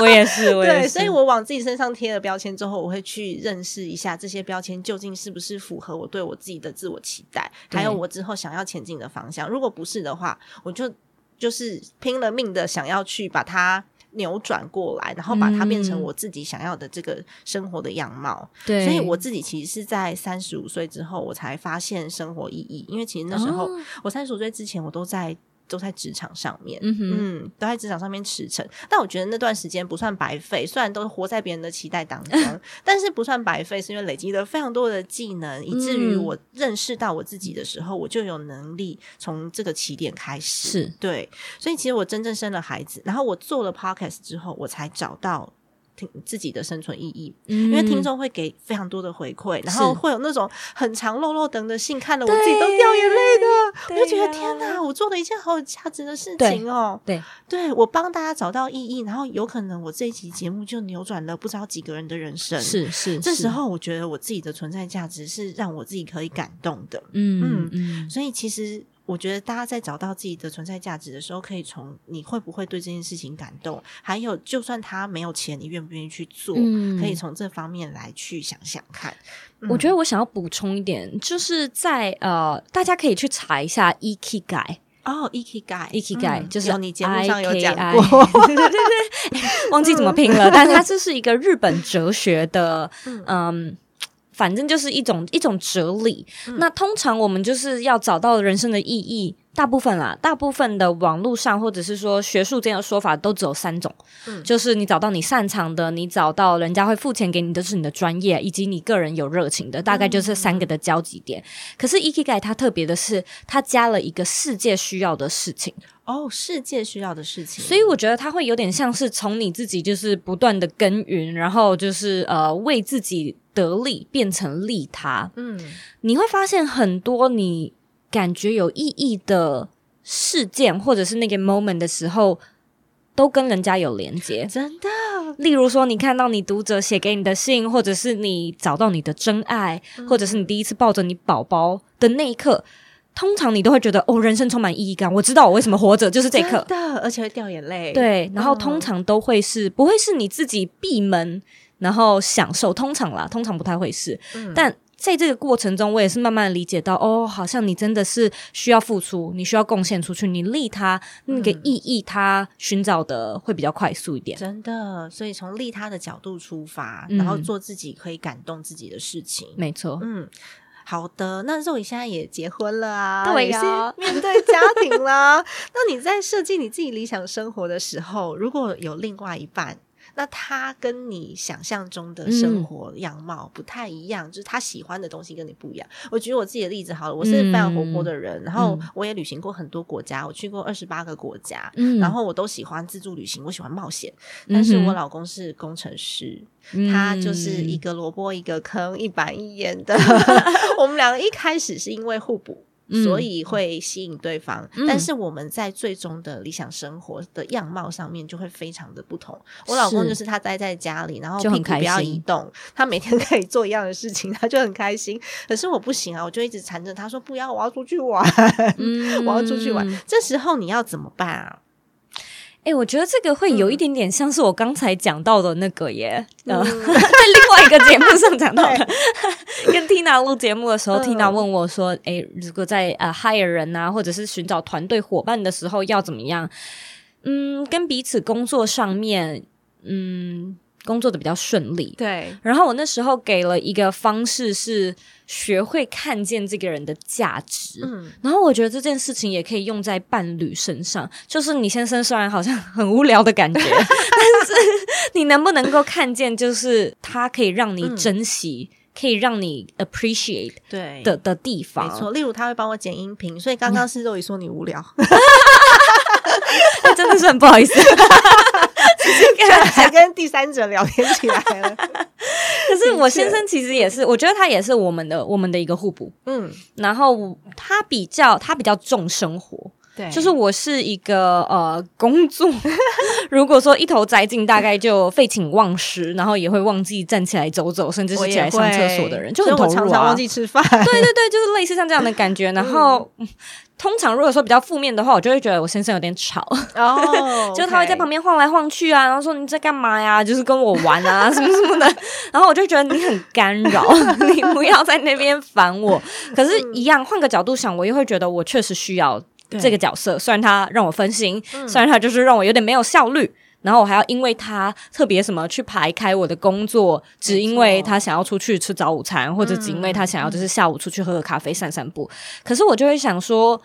[0.02, 9.48] 我也是，我也对，所以我往自己身上贴了标签之后，我会去认识一下这些标签究竟是不是符合我对我自己的自我期待，还有我之后想要前进的方向。
[9.48, 10.92] 如果不是的话，我就
[11.38, 18.48] 就是拼了命的想要去把它扭转过来，然后把它变成嗯我自己想要的这个生活的样貌。
[18.66, 22.84] 对，所以我自己其实是在三十五岁之后，我才发现生活意义。
[22.88, 25.36] 因为其实那时候、哦我三十五岁之前，我都在
[25.68, 28.64] 都在职场上面，嗯嗯，都在职场上面驰骋。
[28.88, 40.68] 但我觉得那段时间不算白费，虽然都活在别人的期待当中， 但是不算白费，是因为累积了非常多的技能，以至于嗯我认识到我自己的时候，我就有能力从这个起点开始。
[40.68, 41.28] 是对，
[41.58, 45.52] 所以其实我真正生了孩子，然后我做了 podcast 之后，我才找到。
[45.98, 57.00] 听自己的生存意义，因因为听众会给非常多的回馈，然后会有那种很长漏漏等的信，看了我自己都掉眼泪的，我就觉得天哪，我做了一件好有价值的事情哦。
[57.04, 67.02] 对，对我帮大家找到意义，然后有可能我这一集节目就扭转了不知道几个人的人生。，是是，是这时，候我觉得我自己的存在价值是让我自己可以感动的。
[67.12, 79.16] 嗯嗯，所以其实我觉得大家在找到自己的存在价值的时候，可以从你会不会对这件事情感动，还有就算他没有钱，你愿不愿意去做，嗯可以从这方面来去想想看。
[79.70, 84.76] 我觉得我想要补充一点，就是在呃，大家可以去查一下 Ikigai。
[85.04, 88.02] 哦，ikigai Ikigai 嗯就是有你节目上有讲过，
[88.46, 89.40] 对对对，
[89.70, 92.90] 忘记怎么拼了，但它这是一个日本哲学的，
[93.24, 93.74] 嗯。
[94.38, 96.24] 反正就是一种一种哲理。
[96.58, 103.92] 那通常我们就是要找到人生的意义，大部分啦，大部分的网络上或者是说学术间的说法都只有三种，
[104.28, 111.42] 嗯就是你找到你擅长的，你找到人家会付钱给你的是你的专业，以及你个人有热情的，大概就是三个的交集点。
[111.76, 115.74] 可是 Ikigai 它特别的是，它加了一个世界需要的事情。
[116.08, 125.30] 哦，世界需要的事情，所以我觉得它会有点像是从你自己就是不断的耕耘，然后就是呃为自己得利变成利他。
[125.36, 125.60] 嗯，
[126.00, 127.74] 你会发现很多你
[128.10, 129.68] 感觉有意义的
[130.02, 132.38] 事件，或者是那个 moment 的时候，
[133.14, 134.46] 都跟人家有连接。
[134.46, 134.88] 真的，
[135.36, 142.64] 例如说，你看到你读者写给你的信，或者是你找到你的真爱，或者是你第一次抱着你宝宝的那一刻。
[143.18, 145.12] 通常你都会觉得哦，人生充满意义感。
[145.12, 146.64] 我知道我为什么活着，就是这一刻。
[146.68, 151.42] 真的，而且会掉眼泪。，对，然后嗯通常都会是、不会是你自己闭门
[151.78, 154.72] 然后享受，通常啦，通常不太会是，嗯但。
[154.98, 164.36] 在这个过程中，我也是慢慢理解到，哦，好像你真的是需要付出，你需要贡献出去，你利他那个意义，他寻找的会比较快速一点。
[164.36, 169.46] 真的，所以从利他的角度出发，嗯然后做自己可以感动自己的事情。
[169.56, 170.28] 没错，嗯，
[170.90, 175.44] 好的，那肉你现在也结婚了啊，对呀面对家庭啦。
[175.74, 179.78] 那你在设计你自己理想生活的时候，如果有另外一半，
[180.18, 185.88] 那他跟你想象中的生活样貌不太一样，就是他喜欢的东西跟你不一样。
[186.10, 194.12] 我举我自己的例子好了，我是非常活泼的人，然后我也旅行过很多国家，我去过二十八个国家，嗯然后我都喜欢自助旅行，我喜欢冒险。
[194.48, 196.42] 但是我老公是工程师，
[196.90, 199.96] 他就是一个萝卜一个坑，一板一眼的。
[200.80, 202.64] 我们两个一开始是因为互补。
[202.88, 209.38] 嗯所以会吸引对方，嗯但是我们在最终的理想生活的样貌上面就会非常的不同。
[209.66, 215.20] 我老公就是他待在家里，然后屁股不要移动，他每天可以做一样的事情，他就很开心。
[215.46, 218.24] 可是我不行啊，我就一直缠着他说不要，我要出去玩，
[218.78, 219.86] 嗯我要出去玩。
[220.06, 221.58] 这时候你要怎么办啊？
[222.68, 226.86] 哎、我觉得这个会有一嗯点点像是我刚才讲到的那个耶，呃， 在另
[227.50, 228.88] 外一个节目上讲到的。
[229.72, 236.48] 跟 Tina 录节目的时候、嗯 t i n a 问我说：“哎、如果在呃 hire 人啊，或者是寻找团队伙伴的时候，要怎么样？
[237.24, 239.42] 嗯，跟彼此工作上面，
[239.82, 240.56] 嗯，
[240.88, 241.94] 工作的比较顺利。
[241.98, 244.94] 对，然后我那时候给了一个方式是
[245.26, 247.80] 学会看见这个人的价值。
[247.84, 253.76] 嗯，然后我觉得这件事情也可以用在伴侣身上，就是你先生虽然好像很无聊的感觉， 但
[254.46, 254.54] 是
[255.12, 261.86] 你能不能够看见，就是他可以让你珍惜，可以让你 appreciate 对的的地方。
[261.86, 264.82] 没错，例如他会帮我剪音频，所以刚刚是肉姨说你无聊，
[266.82, 267.74] 那 真的是很不好意思。
[269.72, 271.76] 还跟第三者聊天起来了。
[272.68, 276.12] 可是我先生其实也是，我觉得他也是我们的我们的一个互补。
[276.26, 282.50] 嗯，然后他比较他比较重生活，对就是我是一个呃工作，
[283.30, 290.16] 如果说一头栽进，大概就废寝忘食，然后也会忘记站起来走走，甚至是起来上厕所的人，就很投入啊所以我常常忘。
[290.16, 290.62] 记吃饭。
[290.62, 292.52] 对对对，就是类似像这样的感觉。
[292.52, 293.26] 然后、嗯
[293.78, 297.00] 通常如果说比较负面的话，我就会觉得我先生有点吵，哦
[297.54, 300.22] 就是他会在旁边晃来晃去啊，然后说你在干嘛呀？
[300.22, 301.86] 就是跟我玩啊， 什么什么的。
[302.32, 303.84] 然后我就觉得你很干扰，
[304.34, 306.02] 你不要在那边烦我。
[306.34, 309.22] 可是，一样换个角度想，我又会觉得我确实需要
[309.60, 313.32] 这个角色，虽然他让我分心，虽然他就是让我有点没有效率。
[313.62, 322.08] 然后我还要因为他特别什么去排开我的工作，只因为他想要出去吃早午餐，或者只因为他想要就是下午出去喝个咖啡散散步。
[322.44, 323.60] 可是我就会想说，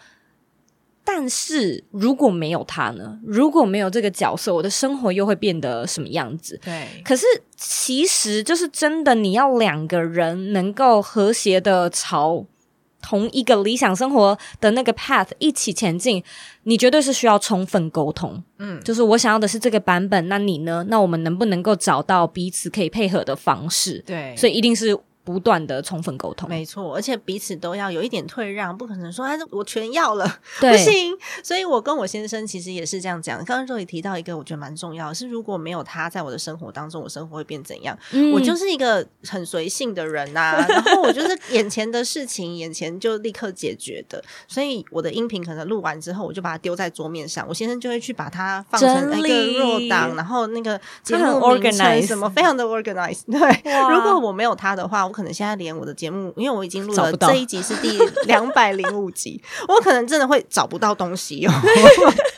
[1.06, 3.19] 但是如果没有他呢？
[3.23, 6.60] 如果没有这个角色，我的生活又会变得什么样子？
[6.63, 7.25] 对，可是
[7.56, 12.45] 其实就是真的，你要两个人能够和谐的朝
[13.04, 16.24] 同一个理想生活的那个 path 一起前进，
[16.63, 18.42] 你绝对是需要充分沟通。
[18.58, 20.86] 嗯，就是我想要的是这个版本，那你呢？
[20.88, 24.02] 那我们能不能够找到彼此可以配合的方式？
[24.08, 26.49] 对所以一定是不断的充分沟通。
[26.49, 31.17] 没错，而且彼此都要有一点退让，不可能说哎，我全要了，对 不行。
[31.43, 33.38] 所以我跟我先生其实也是这样讲。
[33.45, 37.97] 刚刚这里提到一个，我觉得蛮重要的，是如果没有他在我的生活当中，我生活会变怎样？
[38.12, 44.23] 嗯我就是一个很随性的人呐、 然后我就是眼前的事情，眼前就立刻解决的。
[44.47, 53.23] 所以我的音频可能录完之后，我就把它丢在桌面上，我先生就会去把它放成整一个弱档，然后那个节目名称什么非常的 organized。
[53.31, 53.39] 对，
[53.89, 61.54] 如果我没有他的话，我可能现在连我的节目，因为我已经录了这一集是第两百零五集， 我可能真的会找不到东西哦。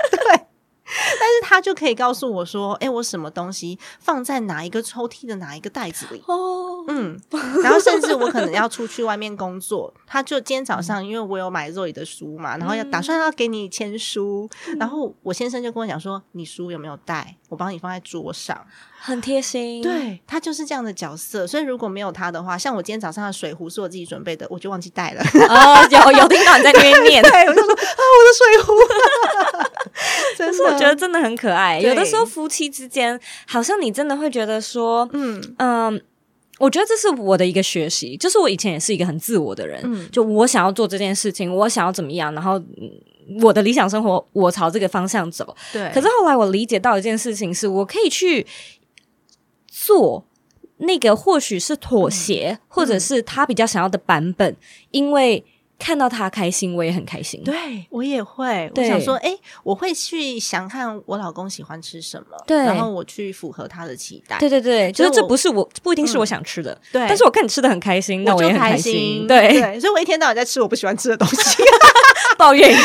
[0.86, 1.18] 对。
[1.20, 7.20] 但是他就可以告诉我说：“哎、我什么东西放在哪一个抽屉的哪一个袋子里？”哦，嗯，
[7.64, 17.36] 然后甚至我可能要出去外面工作，他就今天早上因为我有买 Zoe 的书嘛，然后要打算要给你签书，然后我先生就跟我讲说：“你书有没有带？
[17.50, 18.66] 我帮你放在桌上。
[18.98, 25.22] 很贴心。，对他就是这样的角色，所以如果没有他的话，像我今天早上的水壶是我自己准备的，我就忘记带了。
[25.50, 27.22] 哦，有有听到你在那边念。
[27.24, 28.74] 对，我就说啊，我的水壶，
[30.38, 31.80] 真的，可是我觉得真的很可爱。
[31.80, 36.02] 有的时候夫妻之间，好像你真的会觉得说，嗯嗯。
[36.58, 42.66] 我觉得这是我的一个学习，就是我以前也是一个很自我的人，嗯就我想要做这件事情，我想要怎么样，然后、嗯
[43.42, 45.54] 我的理想生活，我朝这个方向走。
[45.74, 48.46] 对，可是后来我理解到一件事情是，我可以去
[49.68, 50.26] 做
[50.78, 54.56] 那个或许是妥协，或者是他比较想要的版本，
[54.92, 55.44] 因为
[55.78, 57.44] 看到他开心，我也很开心。
[57.44, 62.58] 对我也会，我想说，哎、我会去想看我老公喜欢吃什么，对。
[62.58, 67.06] 然后我去符合他的期待，对对对，就是这不是我不一定是我想吃的，对。
[67.08, 71.64] 但是我看你吃的很开心，那我就也很开心，对，对，所以我一天到晚在吃我不喜欢吃的东西，
[72.38, 72.82] 抱怨一下，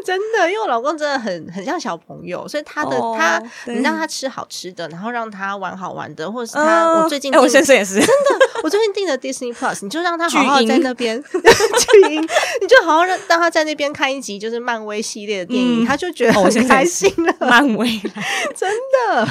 [0.04, 3.42] 真的，因为我老公真的很很像小朋友，所以他的、哦他，
[3.72, 17.34] 你让他吃好吃的，然后让他玩好玩的，或者是他、嗯我最近哎我先生也是真的，我最近订的 Disney Plus，你就让他好好在那边 巨婴，你就好好让让他在那边看一集就是漫威系列的电影，嗯他就觉得哦我很开心了。
[17.40, 18.00] 漫威，
[18.54, 18.70] 真
[19.08, 19.28] 的。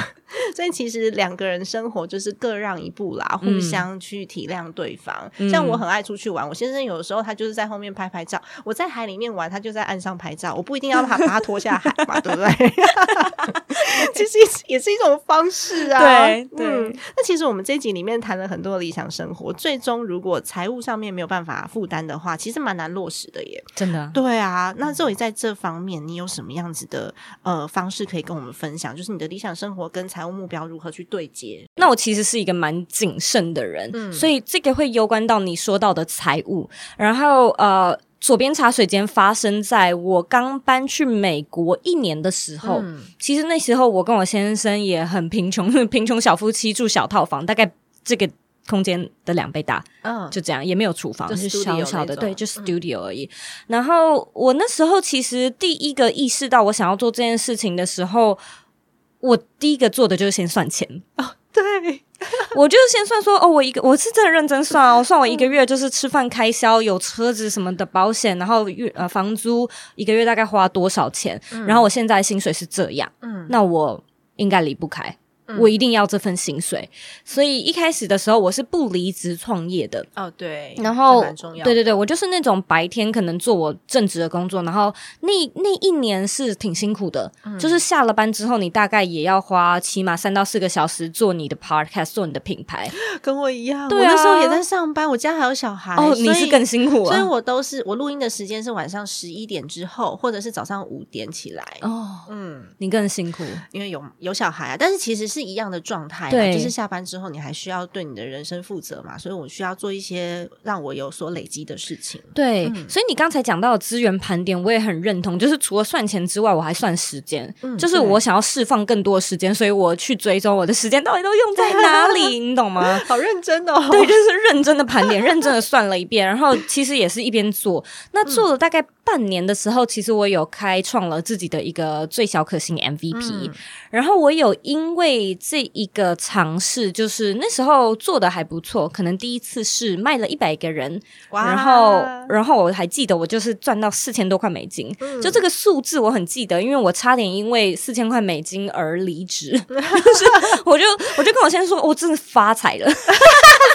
[0.54, 5.28] 所以其实两个人生活就是各让一步啦，互嗯相去体谅对方。
[5.38, 12.50] 嗯像我很爱出去玩，我先生有的时候他就是在后面拍拍照，我在海里面玩，他就在岸上拍照，我不一定要把把他拖下海嘛， 对不对？
[14.14, 15.98] 其实也是一种方式啊。
[15.98, 16.94] 对对嗯。
[17.16, 23.64] 那其实我们这一集里面谈了很多理想生活，最终如果财务上面没有办法负担的话，其实蛮难落实的耶。
[23.74, 24.10] 真的。
[24.12, 28.94] 对啊，那周宇在这方面，你有什么样子的呃方式可以跟我们分享？
[28.94, 31.64] 就是你的理想生活跟财务目标如何去对接？
[31.76, 36.68] 那我其实是一个蛮谨慎的人，嗯所以这个会攸关到你说到的财务。
[36.96, 42.80] 然后呃，左边茶水间发生在我刚搬去美国一年的时候。
[42.82, 47.70] 嗯其实那时候我跟我先生也很贫穷， 贫穷小夫妻住小套房，大概
[48.04, 48.28] 这个
[48.66, 53.28] 空间的两倍大，嗯，就这样，也没有厨房，就是小小的，对，就 studio 而已。
[53.66, 58.38] 然后我那时候其实第一个意识到我想要做这件事情的时候，
[59.20, 61.02] 我第一个做的就是先算钱。
[61.54, 62.04] 对，
[62.54, 73.46] 我就先算说，哦，我一个我是真的认真算哦，算我一个月就是吃饭开销，有车子什么的保险，然后月呃房租一个月大概花多少钱，然后我现在薪水是这样，嗯。
[73.50, 74.02] 那我
[74.36, 75.16] 应该离不开。
[75.58, 76.88] 我一定要这份薪水，
[77.24, 81.22] 所以一开始的时候我是不离职创业的，哦对，然后
[81.64, 87.58] 对对对，我就是那种白天可能做我正职的工作，然后那那一年是挺辛苦的，嗯。
[87.58, 92.90] 就是下了班之后，你大概也要花起码三到四个小时做你的 podcast，做你的品牌。
[93.20, 94.10] 跟我一样，对啊。
[94.10, 97.26] 我那时候也在上班，我家还有小孩，哦，你是更辛苦所以啊！
[97.26, 101.64] 我都是我录音的时间是晚上十一点之后，或者是早上五点起来。
[101.82, 103.44] 哦，嗯，你更辛苦。
[103.72, 112.20] 因为有有小孩啊，但是其实是一样的状态，对就是下班之后你还需要对你的人生负责嘛，所以我需要做一些让我有所累积的事情。
[112.34, 115.38] 对，嗯所以你刚才讲到的资源盘点，我也很认同。
[115.38, 117.52] 就是除了算钱之外，我还算时间。
[117.62, 122.98] 嗯就是我想要释放更多的时间，所以我去追踪我的时间到底都用在哪里， 你懂吗？
[123.06, 127.82] 好认真哦，对，就是认真的盘点，认真的算了一遍，然后其实也是一边做。
[128.12, 133.50] 那做了大概半年的时候，其实我有开创了自己的一个最小可行 MVP，、嗯
[133.90, 141.00] 然后我有因为这一个尝试，就是那时候做的还不错，可能第一次是卖了一百个人，
[141.30, 150.24] 哇然后然后我还记得我就是赚到四千多块美金，嗯就这个数字我很记得，因为我差点因为四千块美金而离职， 就是
[150.64, 150.84] 我就
[151.16, 152.90] 我就跟我先生说，我真的发财了。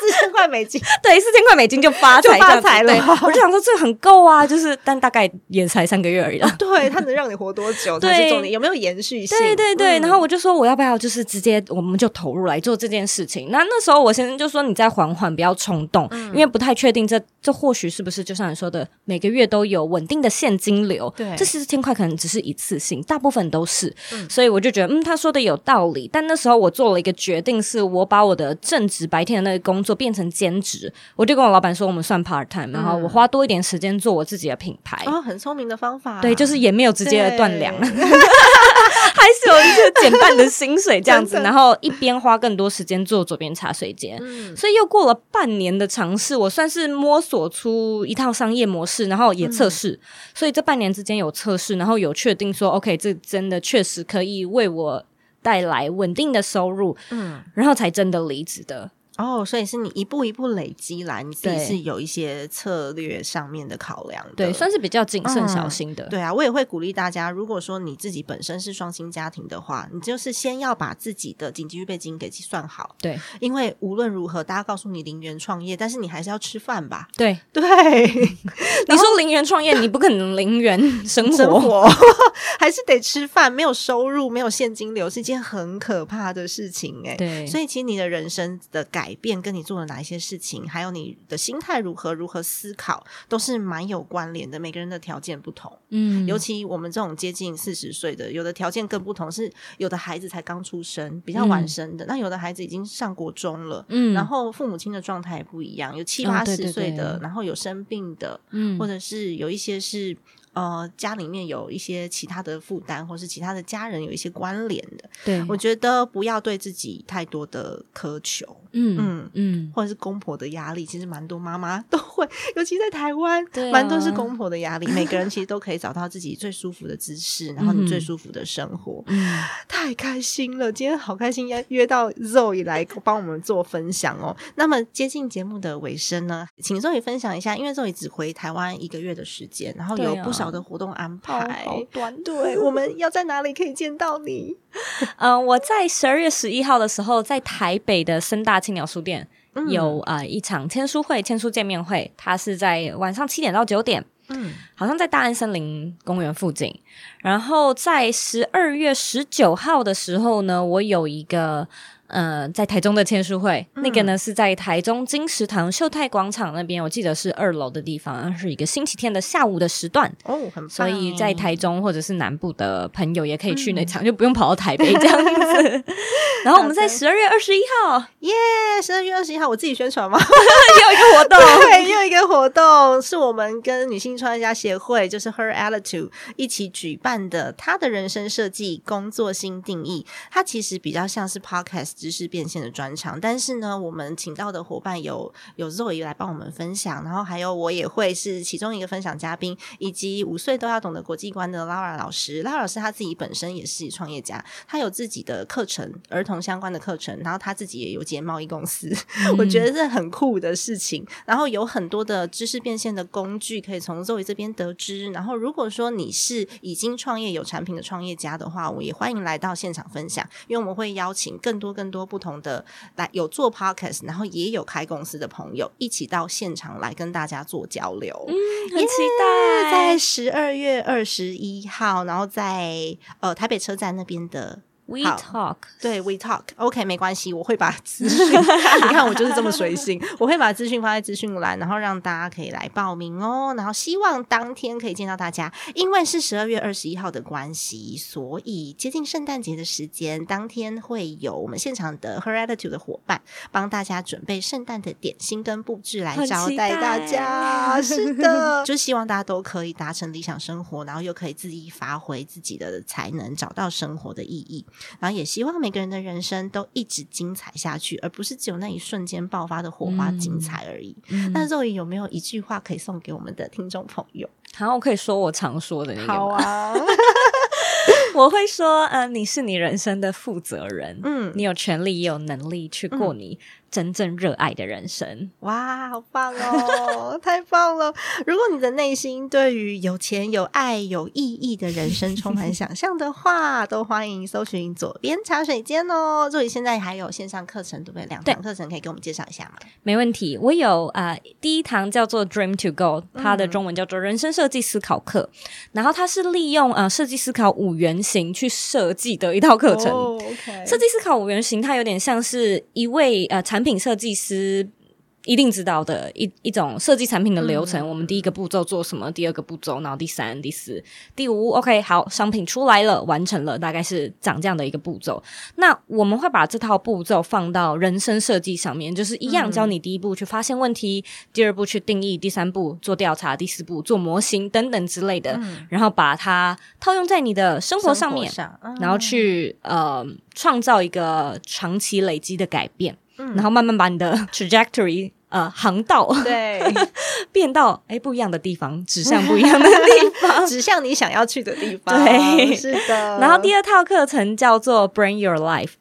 [0.06, 2.94] 四千块美金，对，四千块美金就发财，就发财了
[3.24, 6.56] 我就想说这很够啊，就是但大概也才三个月而已啊。
[6.60, 9.36] 对，它能让你活多久 才是对重点，有没有延续性？
[9.38, 13.50] 对对对，嗯然后我就说我要不要就是直接我们就投入来做这件事情。
[13.52, 21.14] 那那时候我先生就说你再缓缓，不要冲动，嗯因为不太确定这这或许是不是就像你说的，每个月都有稳定的现金流。
[21.18, 23.94] 对这四千块可能只是一次性，大部分都是。
[24.14, 26.10] 嗯所以我就觉得嗯，他说的有道理。
[26.12, 35.04] 但那时候我做了一个决定，是我把我的正职白天的那个工作变成兼职，我就跟我老板说我们算 part time，然后我花多一点时间做我自己的品牌。
[35.06, 37.90] 哦，很聪明的方法，对，就是也没有直接的断粮，对
[39.16, 44.18] 还是有一些减半的薪水这样子，然后一边花更多时间做左边茶水间。
[44.22, 49.92] 嗯所以又过了半年的尝试，我算是摸索出一套商业模式，然后也测试。
[49.92, 50.00] 嗯
[50.34, 55.06] 所以这半年之间有测试，然后有确定说，OK，这真的确实可以为我
[55.42, 57.42] 带来稳定的收入，嗯。
[57.54, 58.92] 然后才真的离职的。
[59.18, 64.32] 哦，所以是你一步一步累积来，你自己是有一些策略上面的考量的。
[64.36, 66.08] 对，算是比较谨慎嗯小心的。
[66.10, 77.08] 对啊，我也会鼓励大家，如果说你自己本身是双薪家庭的话，你就是先要把自己的紧急预备金给计算好，对因为无论如何，大家告诉你零元创业，但是你还是要吃饭吧？
[77.16, 77.62] 对，对
[78.88, 81.36] 你说零元创业，你不可能零元 生活。
[81.38, 81.88] 生活
[82.60, 94.60] 还是得吃饭，没有收入，没有现金流是一件很可怕的事情哎、对，所以，其实你的人生的改变，跟你做了哪一些事情，还有你的心态如何、如何思考，都是蛮有关联的。
[94.60, 96.26] 每个人的条件不同，嗯。
[96.26, 104.14] 尤其我们这种接近四十岁的，有的条件更不同，是有的孩子才刚出生，比较晚生的；那有的孩子已经上国中了，嗯。
[104.14, 108.80] 然后父母亲的状态也不一样，有七哦八十岁的，对然后有生病的，嗯。
[108.80, 110.16] 或者是有一些是
[110.56, 115.10] 呃家里面有一些其他的负担，或是其他的家人有一些关联的。
[115.24, 124.88] 对，我觉得不要对自己太多的苛求，嗯嗯嗯，或者是公婆的压力，其实蛮多妈妈都会，尤其在台湾，对啊蛮多是公婆的压力。
[124.88, 129.04] 每个人其实都可以找到自己最舒服的姿势，然后你最嗯舒服的生活。
[129.08, 130.72] 嗯 太开心了！
[130.72, 134.36] 今天好开心，要约到 Zoe 来帮我们做分享哦。
[134.56, 141.64] 那么接近节目的尾声呢，请 Zoe 分享一下，因为 Zoe 只回台湾一个月的时间，然后有不少的活动安排。
[141.66, 144.56] 好短 对，我们要在哪里可以见到你？
[145.18, 156.74] 嗯、 我在十二月十一号的时候，在台北的森大青鸟书店嗯有呃一场签书会、签书见面会，它是在晚上七点到九点，嗯好像在大安森林公园附近。
[157.20, 161.68] 然后在十二月十九号的时候呢，我有一个
[162.08, 170.12] 呃在台中的签书会，那个呢是在台中金石堂秀泰广场那边，我记得是二楼的地方，是一个星期天的下午的时段。
[170.24, 170.70] 哦，很棒。
[170.70, 175.84] 所以在台中或者是南部的朋友也可以去那场，就不用跑到台北这样子。
[176.46, 178.32] 然后我们在十二月二十一号耶，
[178.84, 180.20] 十二月二十一号，我自己宣传吗？
[180.22, 190.06] 又有一个活动， 对，又一个活动是我们跟女性创业家协会，就是 Her Attitude 一起举办的，她的人生设计工作新定义。
[190.32, 202.44] 它其实比较像是 Podcast 知识变现的专场，但是呢，我们请到的伙伴有有 Zoe 来帮我们分享，然后还有我也会是其中一个分享嘉宾，以及五岁都要懂得国际观的 Laura 老师。
[202.44, 208.94] Laura 老师他自己本身也是创业家，他有自己的课程，儿童相关的课程，然后他自己也有间贸易公司，
[209.38, 211.06] 我觉得是很酷的事情。
[211.26, 215.12] 然后有很多的知识变现的工具可以从 Zoe 这边得知。
[215.12, 222.64] 然后如果说你是已经创业有产品的创业家的话，我也欢迎来到现场分享，因为我们会邀请更多更多不同的
[222.96, 228.14] 来有做 podcast，然后也有开公司的朋友一起到现场来跟大家做交流。
[228.72, 229.72] 很期待。
[229.72, 243.54] 在十二月二十一号，然后在呃台北车站那边的 We Talk，对，We Talk，OK，、没关系，我会把资讯，你看我就是这么随性，我会把资讯放在资讯栏，然后让大家可以来报名哦。
[243.58, 253.20] 然后希望当天可以见到大家，因为是十二月二十一号的关系，所以接近圣诞节的时间，当天会有我们现场的 Her Attitude 的伙伴
[253.52, 257.82] 帮大家准备圣诞的点心跟布置来招待大家。
[257.82, 264.64] 是的， 就希望大家都可以达成理想生活，然后又可以恣意发挥自己的才能，找到生活的意义。
[265.00, 270.96] 然后也希望每个人的人生都一直精彩下去，而不是只有那一瞬间爆发的火花精彩而已。
[271.10, 274.30] 嗯那肉爷有没有一句话可以送给我们的听众朋友？
[274.56, 276.38] 好，我可以说我常说的那个吗？
[276.42, 276.74] 啊，
[278.16, 283.38] 我会说，呃，你是你人生的负责人，嗯你有权利也有能力去过你
[283.76, 285.30] 真正热爱的人生。
[285.42, 287.94] 哇，好棒哦， 太棒了！
[288.26, 296.30] 如果你的内心对于有钱、有爱、有意义的人生充满想象的话， 都欢迎搜寻左边茶水间哦。
[296.32, 298.06] 这里现在还有线上课程，对不对？
[298.06, 299.56] 两堂课程可以给我们介绍一下吗？
[299.84, 305.30] 没问题，我有呃第一堂叫做 Dream to Go，它的中文叫做人生设计思考课，
[305.74, 310.18] 然后它是利用呃设计思考五原型去设计的一套课程。
[310.66, 314.70] 设计思考五原型，它有点像是一位呃产品设计师
[315.28, 317.90] 一定知道的一一种设计产品的流程。
[317.90, 319.12] 我们第一个步骤做什么？
[319.12, 320.84] 第二个步骤，然后第三、第四、
[321.16, 325.24] 第五，OK，好，商品出来了，完成了，大概是长这样的一个步骤。
[325.56, 331.04] 那我们会把这套步骤放到人生设计上面，就是一样教你第一步去发现问题，
[331.34, 338.32] 第二步去定义，第三步做调查，第四步做模型等等之类的，然后把它套用在你的生活上面。
[338.80, 340.06] 然后去呃
[340.36, 346.62] 创造一个长期累积的改变，嗯然后慢慢把你的 trajectory 呃航道对，
[347.32, 350.46] 变到哎不一样的地方，指向不一样的地方。
[350.48, 352.04] 指向你想要去的地方。
[352.06, 353.20] 对是的。
[353.20, 355.72] 然后第二套课程叫做 Bring Your Life。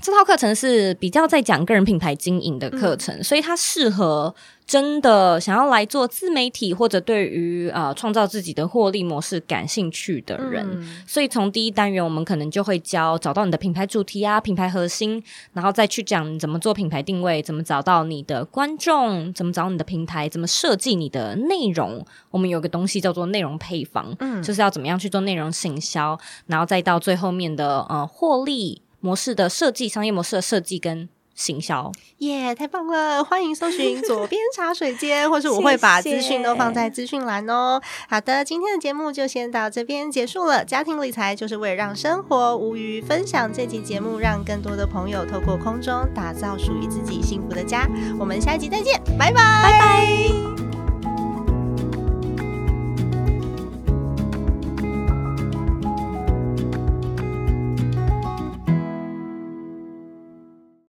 [0.00, 4.32] 这套课程是比较在讲个人品牌经营的课程，所以它适合
[4.64, 10.64] 真的想要来做自媒体或者对于呃创造自己的获利模式感兴趣的人。
[10.70, 15.22] 嗯所以从第一单元，我们可能就会教找到你的品牌主题啊、品牌核心，
[15.52, 22.06] 然后再去讲你怎么做品牌定位，怎么找到你的观众，怎么找你的平台，怎么设计你的内容。
[22.30, 31.92] 我们有个东西叫做内容配方，嗯就是要怎么样去做内容行销，然后再到最后面的呃获利模式的设计、商业模式的设计跟行销。
[32.18, 33.22] 耶太棒了！
[33.22, 37.80] 欢迎搜寻左边茶水间，或是我会把资讯都放在资讯栏哦。
[38.08, 40.64] 好的，今天的节目就先到这边结束了。
[40.64, 47.88] 家庭理财就是为了让生活无余，分享这集节目，让更多的朋友透过空中打造属于自己幸福的家。
[48.18, 50.67] 我们下一集再见，拜拜，拜拜。